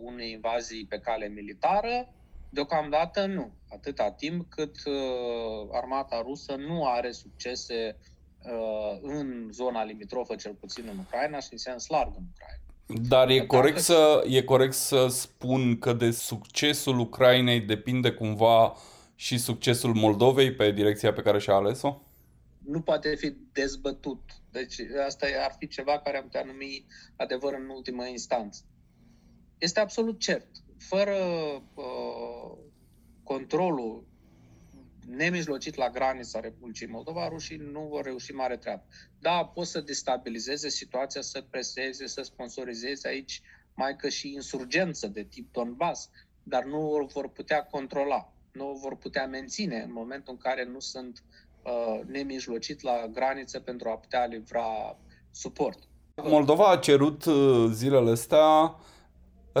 [0.00, 2.14] unei invazii pe cale militară,
[2.50, 3.52] deocamdată nu.
[3.68, 4.76] Atâta timp cât
[5.72, 7.96] armata rusă nu are succese
[9.02, 12.62] în zona limitrofă, cel puțin în Ucraina și în sens larg în Ucraina.
[13.08, 18.76] Dar e corect, să, e corect să spun că de succesul Ucrainei depinde cumva
[19.14, 22.00] și succesul Moldovei pe direcția pe care și-a ales-o?
[22.64, 24.20] Nu poate fi dezbătut.
[24.50, 28.62] Deci asta ar fi ceva care am putea numi adevăr în ultimă instanță.
[29.58, 30.46] Este absolut cert.
[30.78, 31.16] Fără
[31.74, 32.58] uh,
[33.22, 34.06] controlul
[35.06, 38.84] nemijlocit la granița Republicii Moldova, rușii nu vor reuși mare treabă.
[39.18, 43.42] Da, pot să destabilizeze situația, să preseze, să sponsorizeze aici
[43.74, 46.10] mai că și insurgență de tip Donbass,
[46.42, 50.64] dar nu o vor putea controla, nu o vor putea menține în momentul în care
[50.64, 51.22] nu sunt
[51.62, 54.98] uh, nemijlocit la graniță pentru a putea livra
[55.30, 55.78] suport.
[56.22, 58.76] Moldova a cerut uh, zilele astea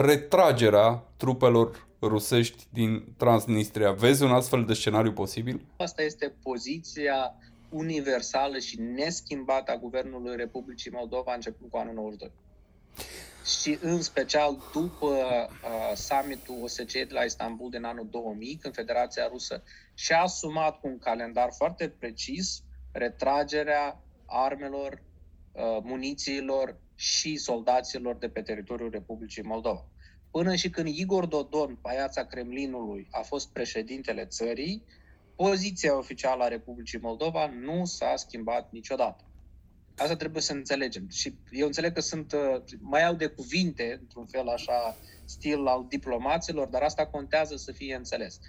[0.00, 3.92] retragerea trupelor rusești din Transnistria.
[3.92, 5.64] Vezi un astfel de scenariu posibil?
[5.76, 7.34] Asta este poziția
[7.70, 12.32] universală și neschimbată a Guvernului Republicii Moldova începând cu anul 92.
[13.60, 19.28] Și în special după uh, summitul OSCE de la Istanbul din anul 2000, când Federația
[19.28, 19.62] Rusă
[19.94, 25.02] și-a asumat cu un calendar foarte precis retragerea armelor,
[25.52, 29.84] uh, munițiilor și soldaților de pe teritoriul Republicii Moldova.
[30.30, 34.82] Până și când Igor Dodon, paiața Kremlinului, a fost președintele țării,
[35.36, 39.24] poziția oficială a Republicii Moldova nu s-a schimbat niciodată.
[39.96, 41.08] Asta trebuie să înțelegem.
[41.10, 45.86] Și eu înțeleg că sunt, uh, mai au de cuvinte, într-un fel așa, stil al
[45.88, 48.40] diplomaților, dar asta contează să fie înțeles.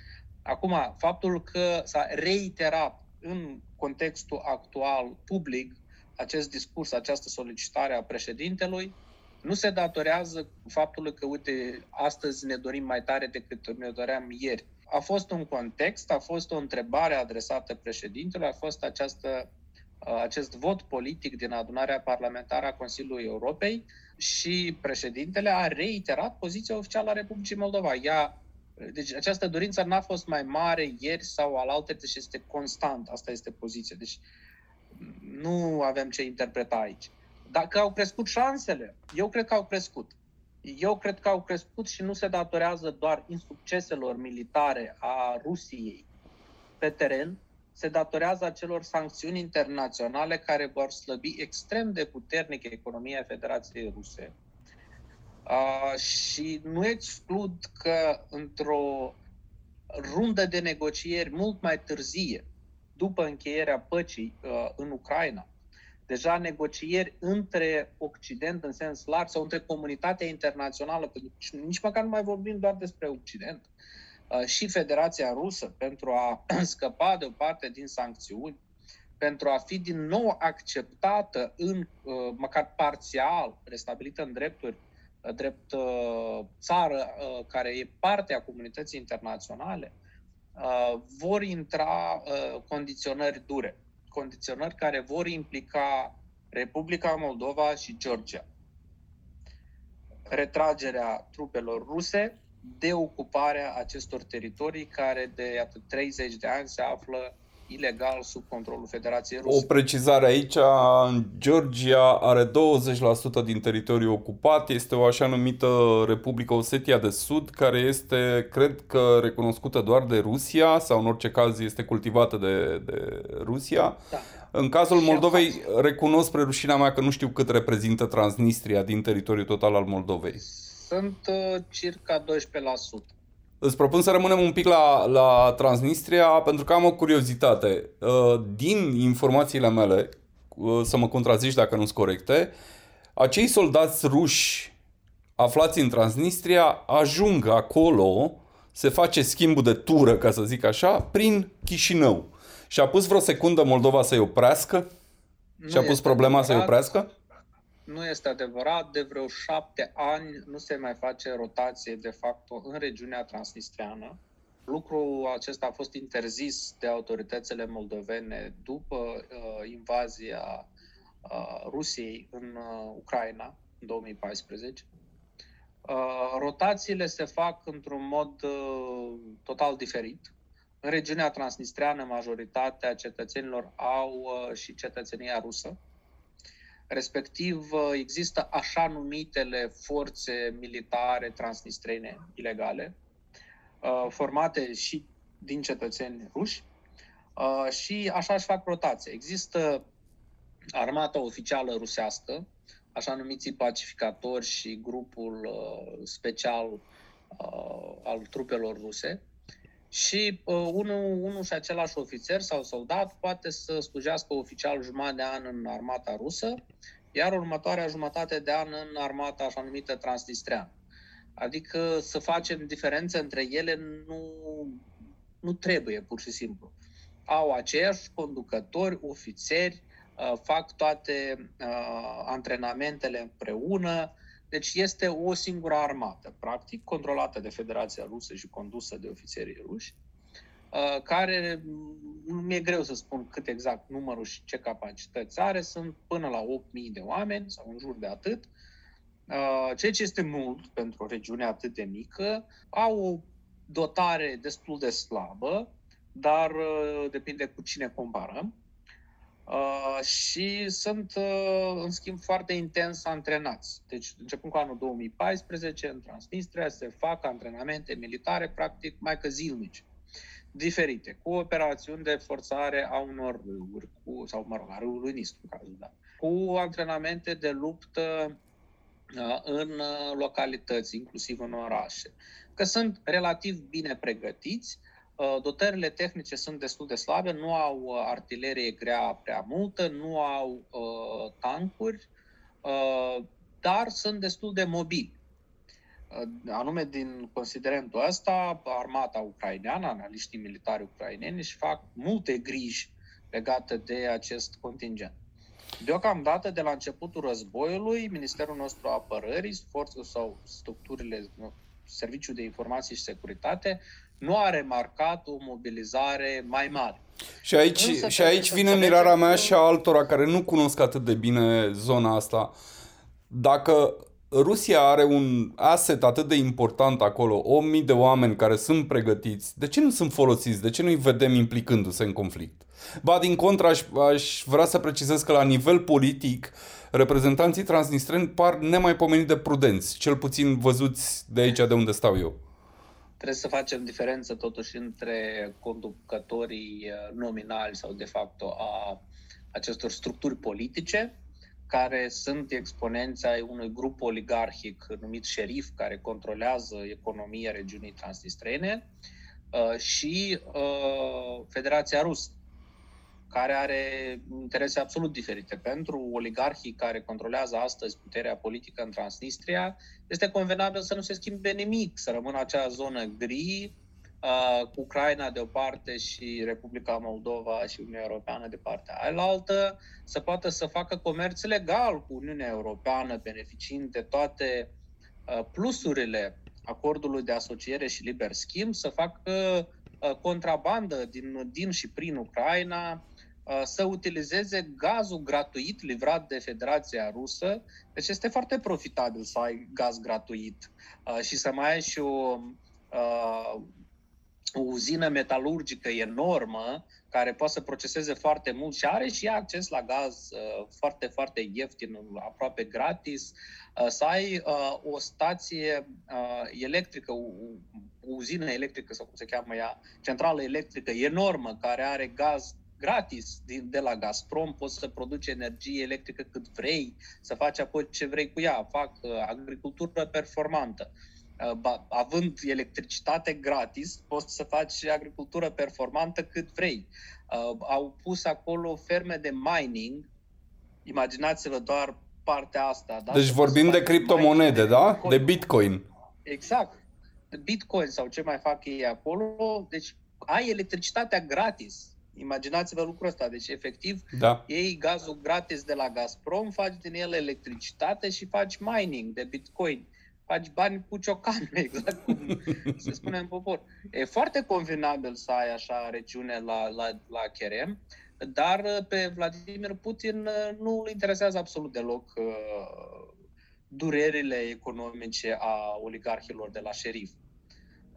[0.42, 5.74] Acum, faptul că s-a reiterat în contextul actual public
[6.20, 8.94] acest discurs, această solicitare a președintelui,
[9.42, 14.66] nu se datorează faptului că, uite, astăzi ne dorim mai tare decât ne doream ieri.
[14.92, 19.52] A fost un context, a fost o întrebare adresată președintelui, a fost această,
[20.22, 23.86] acest vot politic din adunarea parlamentară a Consiliului Europei
[24.18, 27.94] și președintele a reiterat poziția oficială a Republicii Moldova.
[27.94, 28.42] Ea,
[28.94, 33.08] deci această dorință n-a fost mai mare ieri sau alaltă, deci este constant.
[33.08, 33.96] Asta este poziția.
[34.00, 34.20] Deci
[35.42, 37.10] nu avem ce interpreta aici.
[37.52, 40.12] Dacă au crescut șansele, eu cred că au crescut.
[40.62, 46.06] Eu cred că au crescut și nu se datorează doar insucceselor militare a Rusiei
[46.78, 47.38] pe teren,
[47.74, 54.34] se datorează acelor sancțiuni internaționale care vor slăbi extrem de puternic economia Federației Ruse.
[55.44, 59.16] Uh, și nu exclud că într-o
[60.14, 62.46] rundă de negocieri mult mai târzie,
[63.00, 65.48] după încheierea păcii uh, în Ucraina,
[66.06, 72.04] deja negocieri între Occident în sens larg sau între comunitatea internațională, pentru că nici măcar
[72.04, 73.62] nu mai vorbim doar despre Occident,
[74.28, 78.58] uh, și Federația Rusă pentru a scăpa de o parte din sancțiuni,
[79.18, 84.76] pentru a fi din nou acceptată în, uh, măcar parțial, restabilită în drepturi,
[85.22, 85.74] uh, drept
[86.60, 87.08] țară
[87.48, 89.92] care e parte a comunității internaționale,
[91.20, 92.22] vor intra
[92.68, 93.78] condiționări dure
[94.10, 96.16] condiționări care vor implica
[96.50, 98.46] Republica Moldova și Georgia.
[100.24, 107.38] Retragerea trupelor ruse, deocuparea acestor teritorii care de atât 30 de ani se află
[107.70, 109.58] ilegal sub controlul Federației Ruse.
[109.58, 110.56] O precizare aici,
[111.38, 112.52] Georgia are 20%
[113.46, 115.68] din teritoriul ocupat, este o așa numită
[116.08, 121.32] Republica Osetia de Sud, care este, cred că, recunoscută doar de Rusia, sau în orice
[121.32, 123.98] caz este cultivată de, de Rusia.
[124.12, 124.18] Da.
[124.52, 129.46] În cazul Moldovei, recunosc spre rușinea mea că nu știu cât reprezintă Transnistria din teritoriul
[129.46, 130.40] total al Moldovei.
[130.88, 133.19] Sunt uh, circa 12%.
[133.60, 137.90] Îți propun să rămânem un pic la, la Transnistria pentru că am o curiozitate.
[138.00, 140.10] Uh, din informațiile mele,
[140.48, 142.52] uh, să mă contrazici dacă nu sunt corecte,
[143.14, 144.74] acei soldați ruși
[145.36, 148.32] aflați în Transnistria ajung acolo,
[148.72, 152.30] se face schimbul de tură, ca să zic așa, prin Chișinău.
[152.68, 154.88] Și a pus vreo secundă Moldova să-i oprească?
[155.56, 157.12] Nu și a pus problema să-i oprească?
[157.90, 162.80] Nu este adevărat, de vreo șapte ani nu se mai face rotație de fapt în
[162.80, 164.20] regiunea transnistriană.
[164.66, 170.68] Lucrul acesta a fost interzis de autoritățile moldovene după uh, invazia
[171.22, 174.84] uh, Rusiei în uh, Ucraina în 2014.
[175.82, 175.96] Uh,
[176.40, 180.34] rotațiile se fac într-un mod uh, total diferit.
[180.80, 185.78] În regiunea transnistriană, majoritatea cetățenilor au uh, și cetățenia rusă
[186.92, 192.96] Respectiv, uh, există așa numitele forțe militare transnistrene ilegale,
[193.82, 195.06] uh, formate și
[195.38, 196.64] din cetățeni ruși,
[197.36, 199.12] uh, și așa își fac rotație.
[199.12, 199.86] Există
[200.72, 202.48] armata oficială rusească,
[202.92, 205.50] așa numiții pacificatori și grupul
[206.04, 206.80] special
[208.04, 209.22] al trupelor ruse,
[209.90, 215.24] și uh, unul, unul și același ofițer sau soldat poate să slujească oficial jumătate de
[215.24, 216.56] an în armata rusă,
[217.12, 220.72] iar următoarea jumătate de an în armata așa numită transnistreană.
[221.34, 223.76] Adică să facem diferențe între ele
[224.08, 224.22] nu,
[225.40, 226.72] nu trebuie, pur și simplu.
[227.26, 229.84] Au aceiași conducători, ofițeri,
[230.18, 234.14] uh, fac toate uh, antrenamentele împreună,
[234.50, 239.94] deci este o singură armată, practic, controlată de Federația Rusă și condusă de ofițerii ruși,
[240.72, 241.64] uh, care
[242.26, 246.42] nu mi-e greu să spun cât exact numărul și ce capacități are, sunt până la
[246.42, 248.44] 8.000 de oameni sau în jur de atât,
[249.26, 253.20] uh, ceea ce este mult pentru o regiune atât de mică, au o
[253.66, 255.72] dotare destul de slabă,
[256.12, 258.54] dar uh, depinde cu cine comparăm.
[259.50, 263.82] Uh, și sunt, uh, în schimb, foarte intens antrenați.
[263.88, 269.84] Deci, începând cu anul 2014, în Transnistria se fac antrenamente militare, practic, mai că zilnici,
[270.52, 275.40] diferite, cu operațiuni de forțare a unor râuri, cu, sau, mă rog, a râului Nistru,
[275.44, 278.38] în cazul da, cu antrenamente de luptă
[279.44, 279.82] în
[280.18, 282.14] localități, inclusiv în orașe,
[282.54, 284.80] că sunt relativ bine pregătiți,
[285.42, 291.34] dotările tehnice sunt destul de slabe, nu au artilerie grea prea multă, nu au uh,
[291.40, 292.08] tancuri,
[292.62, 293.24] uh,
[293.60, 295.12] dar sunt destul de mobili.
[296.08, 302.90] Uh, anume din considerentul ăsta, armata ucraineană, analiștii militari ucraineni își fac multe griji
[303.30, 305.14] legate de acest contingent.
[305.84, 311.30] Deocamdată, de la începutul războiului, Ministerul nostru Apărării, forțele sau structurile,
[311.84, 313.80] Serviciul de Informații și Securitate,
[314.20, 317.02] nu a remarcat o mobilizare mai mare.
[317.42, 321.06] Și aici, Însă, și aici vine mirarea mea și a altora care nu cunosc atât
[321.06, 322.52] de bine zona asta.
[323.28, 323.96] Dacă
[324.32, 329.68] Rusia are un asset atât de important acolo, 8000 de oameni care sunt pregătiți, de
[329.68, 330.62] ce nu sunt folosiți?
[330.62, 332.62] De ce nu-i vedem implicându-se în conflict?
[333.02, 333.82] Ba, din contră, aș,
[334.14, 336.52] aș vrea să precizez că la nivel politic,
[336.92, 342.49] reprezentanții transnistreni par nemaipomenit de prudenți, cel puțin văzuți de aici de unde stau eu.
[343.20, 349.02] Trebuie să facem diferență totuși între conducătorii uh, nominali sau de facto a
[349.52, 351.20] acestor structuri politice,
[351.68, 358.90] care sunt exponenți ai unui grup oligarhic numit șerif, care controlează economia regiunii transnistrene,
[359.52, 362.32] uh, și uh, Federația Rusă,
[363.30, 365.56] care are interese absolut diferite.
[365.56, 369.78] Pentru oligarhii care controlează astăzi puterea politică în Transnistria,
[370.08, 373.74] este convenabil să nu se schimbe nimic, să rămână acea zonă gri,
[374.22, 379.44] uh, cu Ucraina de o parte și Republica Moldova și Uniunea Europeană de partea aia
[380.04, 384.70] să poată să facă comerț legal cu Uniunea Europeană, beneficiind de toate
[385.28, 389.32] uh, plusurile acordului de asociere și liber schimb, să facă
[390.00, 393.19] uh, contrabandă din, din și prin Ucraina, Uh,
[393.64, 397.62] să utilizeze gazul gratuit livrat de Federația Rusă.
[397.94, 400.72] Deci este foarte profitabil să ai gaz gratuit
[401.06, 402.40] uh, și să mai ai și o,
[402.92, 403.62] uh,
[404.54, 409.82] o uzină metalurgică enormă care poate să proceseze foarte mult și are și acces la
[409.82, 410.30] gaz
[410.78, 411.98] foarte, foarte ieftin,
[412.28, 413.32] aproape gratis,
[413.88, 414.42] să ai
[414.84, 415.88] o stație
[416.52, 417.26] electrică, o,
[418.00, 423.42] o uzină electrică sau cum se cheamă ea, centrală electrică enormă care are gaz gratis
[423.64, 428.34] de la Gazprom, poți să produci energie electrică cât vrei, să faci apoi ce vrei
[428.34, 430.92] cu ea, fac uh, agricultură performantă.
[431.64, 436.88] Uh, având electricitate gratis, poți să faci agricultură performantă cât vrei.
[437.32, 440.10] Uh, au pus acolo ferme de mining,
[440.84, 443.02] imaginați-vă doar partea asta.
[443.04, 443.14] Da?
[443.14, 445.02] Deci vorbim de criptomonede, da?
[445.10, 445.84] De Bitcoin.
[446.24, 446.78] Exact.
[447.30, 449.68] De Bitcoin sau ce mai fac ei acolo.
[449.70, 453.30] Deci ai electricitatea gratis Imaginați-vă lucrul ăsta.
[453.30, 454.44] Deci, efectiv, da.
[454.48, 459.88] iei gazul gratis de la Gazprom, faci din el electricitate și faci mining de Bitcoin.
[460.26, 462.42] Faci bani cu ciocan, exact cum
[462.78, 463.62] se spune în popor.
[463.92, 467.80] E foarte convenabil să ai așa regiune la, la, la Cherem,
[468.18, 473.10] dar pe Vladimir Putin uh, nu îl interesează absolut deloc uh,
[473.68, 477.12] durerile economice a oligarhilor de la șerif.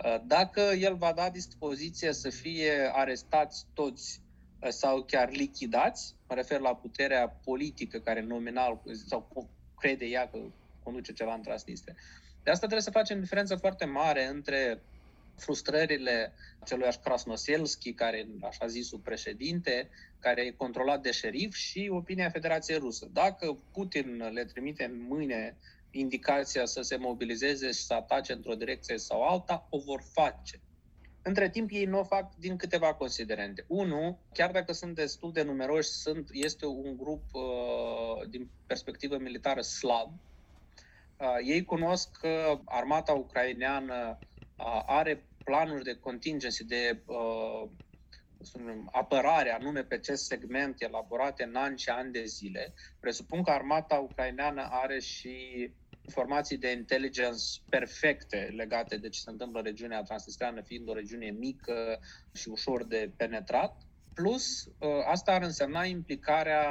[0.04, 4.20] Uh, dacă el va da dispoziție să fie arestați toți
[4.60, 9.48] uh, sau chiar lichidați, mă refer la puterea politică care nominal sau
[9.78, 10.38] crede ea că
[10.82, 11.94] conduce ceva în Transnistria.
[12.42, 14.82] De asta trebuie să facem diferență foarte mare între
[15.36, 16.32] frustrările
[16.64, 19.88] celuiași Krasnoselski, care așa zisul președinte,
[20.18, 23.08] care e controlat de șerif, și opinia Federației Rusă.
[23.12, 25.56] Dacă Putin le trimite în mâine
[25.92, 30.60] indicația să se mobilizeze și să atace într-o direcție sau alta, o vor face.
[31.22, 33.64] Între timp, ei nu o fac din câteva considerente.
[33.68, 39.60] Unu, chiar dacă sunt destul de numeroși, sunt, este un grup uh, din perspectivă militară
[39.60, 40.12] slab.
[41.16, 44.18] Uh, ei cunosc că armata ucraineană
[44.58, 47.68] uh, are planuri de contingency, de uh,
[48.92, 52.74] apărare, anume pe acest segment elaborate în ani și ani de zile.
[53.00, 55.70] Presupun că armata ucraineană are și
[56.04, 61.30] informații de intelligence perfecte legate de ce se întâmplă în regiunea transnistreană, fiind o regiune
[61.30, 61.98] mică
[62.32, 63.82] și ușor de penetrat.
[64.14, 66.64] Plus, ă, asta ar însemna implicarea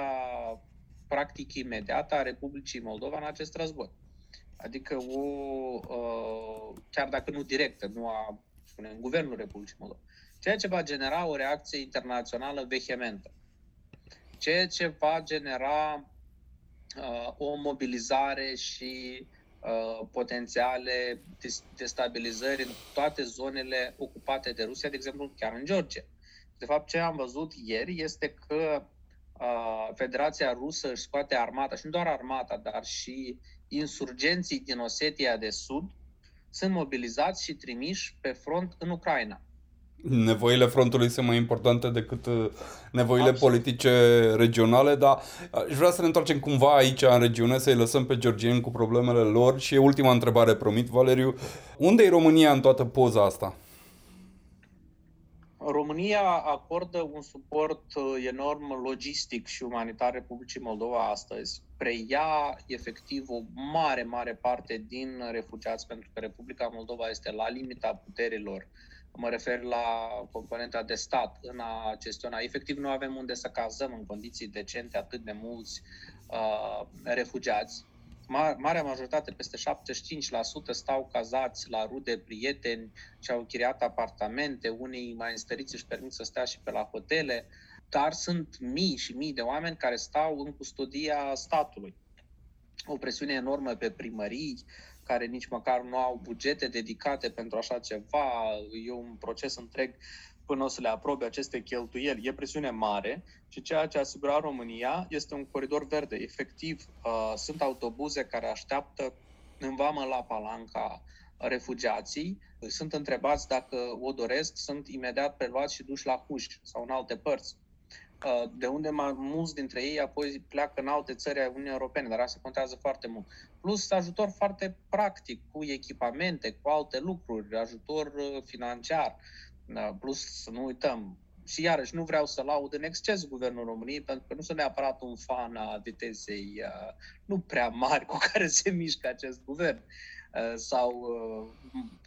[1.07, 3.89] practic imediată a Republicii Moldova în acest război.
[4.55, 5.21] Adică o,
[5.89, 9.99] ă, chiar dacă nu directă, nu a, spunem, guvernul Republicii Moldova.
[10.39, 13.31] Ceea ce va genera o reacție internațională vehementă.
[14.37, 16.10] Ceea ce va genera uh,
[17.37, 19.25] o mobilizare și
[19.59, 21.21] uh, potențiale
[21.77, 26.03] destabilizări în toate zonele ocupate de Rusia, de exemplu chiar în Georgia.
[26.57, 28.85] De fapt, ce am văzut ieri este că
[29.93, 33.37] Federația Rusă își scoate armata, și nu doar armata, dar și
[33.67, 35.91] insurgenții din Osetia de Sud
[36.49, 39.41] sunt mobilizați și trimiși pe front în Ucraina.
[40.01, 42.49] Nevoile frontului sunt mai importante decât uh,
[42.91, 43.51] nevoile Absolut.
[43.51, 43.89] politice
[44.35, 48.17] regionale, dar uh, aș vrea să ne întoarcem cumva aici în regiune, să-i lăsăm pe
[48.17, 51.35] georgieni cu problemele lor și ultima întrebare, promit, Valeriu.
[51.77, 53.55] Unde e România în toată poza asta?
[55.57, 61.61] România acordă un suport uh, enorm logistic și umanitar Republicii Moldova astăzi.
[61.77, 68.01] Preia efectiv o mare, mare parte din refugiați, pentru că Republica Moldova este la limita
[68.05, 68.67] puterilor.
[69.13, 72.37] Mă refer la componenta de stat în a gestiona.
[72.39, 75.81] Efectiv, nu avem unde să cazăm în condiții decente atât de mulți
[76.27, 77.85] uh, refugiați
[78.57, 79.61] marea majoritate, peste 75%,
[80.69, 86.23] stau cazați la rude, prieteni și au chiriat apartamente, unii mai înstăriți își permit să
[86.23, 87.47] stea și pe la hotele,
[87.89, 91.95] dar sunt mii și mii de oameni care stau în custodia statului.
[92.85, 94.65] O presiune enormă pe primării,
[95.11, 98.25] care nici măcar nu au bugete dedicate pentru așa ceva.
[98.85, 99.95] E un proces întreg
[100.45, 102.27] până o să le aprobe aceste cheltuieli.
[102.27, 106.15] E presiune mare și ceea ce asigura România este un coridor verde.
[106.15, 109.13] Efectiv, uh, sunt autobuze care așteaptă
[109.59, 111.01] în vamă la Palanca
[111.37, 116.89] refugiații, sunt întrebați dacă o doresc, sunt imediat preluați și duși la Huș sau în
[116.89, 117.55] alte părți.
[118.25, 122.19] Uh, de unde mulți dintre ei apoi pleacă în alte țări ale Uniunii Europene, dar
[122.19, 123.25] asta contează foarte mult.
[123.61, 129.15] Plus ajutor foarte practic, cu echipamente, cu alte lucruri, ajutor uh, financiar.
[129.65, 134.01] Da, plus, să nu uităm, și iarăși nu vreau să laud în exces guvernul României,
[134.01, 136.93] pentru că nu sunt neapărat un fan a vitezei uh,
[137.25, 139.83] nu prea mari cu care se mișcă acest guvern uh,
[140.55, 141.47] sau, uh,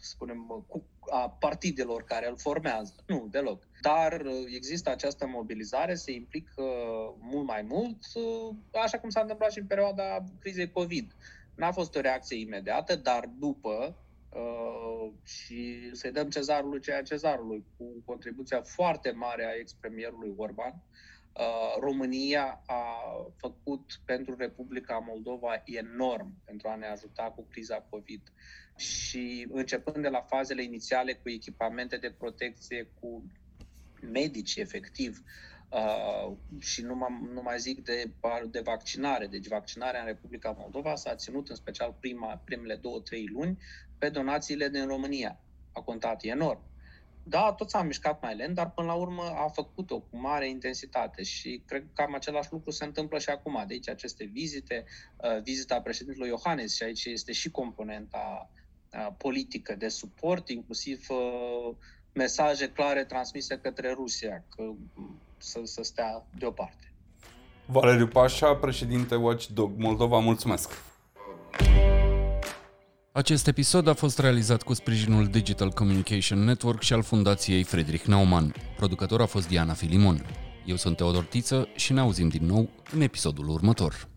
[0.00, 2.94] spunem, cu, a partidelor care îl formează.
[3.06, 3.62] Nu, deloc.
[3.80, 6.62] Dar uh, există această mobilizare, se implică
[7.18, 8.54] mult mai mult, uh,
[8.84, 11.14] așa cum s-a întâmplat și în perioada crizei COVID.
[11.54, 13.96] N-a fost o reacție imediată, dar după
[14.34, 20.74] Uh, și să-i dăm cezarului ceea cezarului, cu contribuția foarte mare a ex-premierului Orban.
[21.38, 23.00] Uh, România a
[23.36, 28.32] făcut pentru Republica Moldova enorm pentru a ne ajuta cu criza COVID
[28.76, 33.24] și începând de la fazele inițiale cu echipamente de protecție, cu
[34.00, 35.22] medici efectiv,
[35.74, 38.14] Uh, și nu, m- nu mai zic de,
[38.50, 39.26] de vaccinare.
[39.26, 43.58] Deci vaccinarea în Republica Moldova s-a ținut în special prima, primele două, trei luni
[43.98, 45.40] pe donațiile din România.
[45.72, 46.73] A contat enorm.
[47.26, 51.22] Da, tot s-a mișcat mai lent, dar până la urmă a făcut-o cu mare intensitate
[51.22, 53.64] și cred că cam același lucru se întâmplă și acum.
[53.66, 54.84] De aici aceste vizite,
[55.16, 58.50] uh, vizita președintelui Iohannis și aici este și componenta
[58.92, 61.74] uh, politică de suport, inclusiv uh,
[62.12, 64.62] mesaje clare transmise către Rusia, că
[65.38, 66.92] să, să stea deoparte.
[67.66, 70.70] Valeriu Pașa, președinte Watchdog Moldova, mulțumesc!
[73.16, 78.54] Acest episod a fost realizat cu sprijinul Digital Communication Network și al Fundației Friedrich Naumann.
[78.76, 80.26] Producător a fost Diana Filimon.
[80.64, 84.08] Eu sunt Teodor Tiță și ne auzim din nou în episodul următor.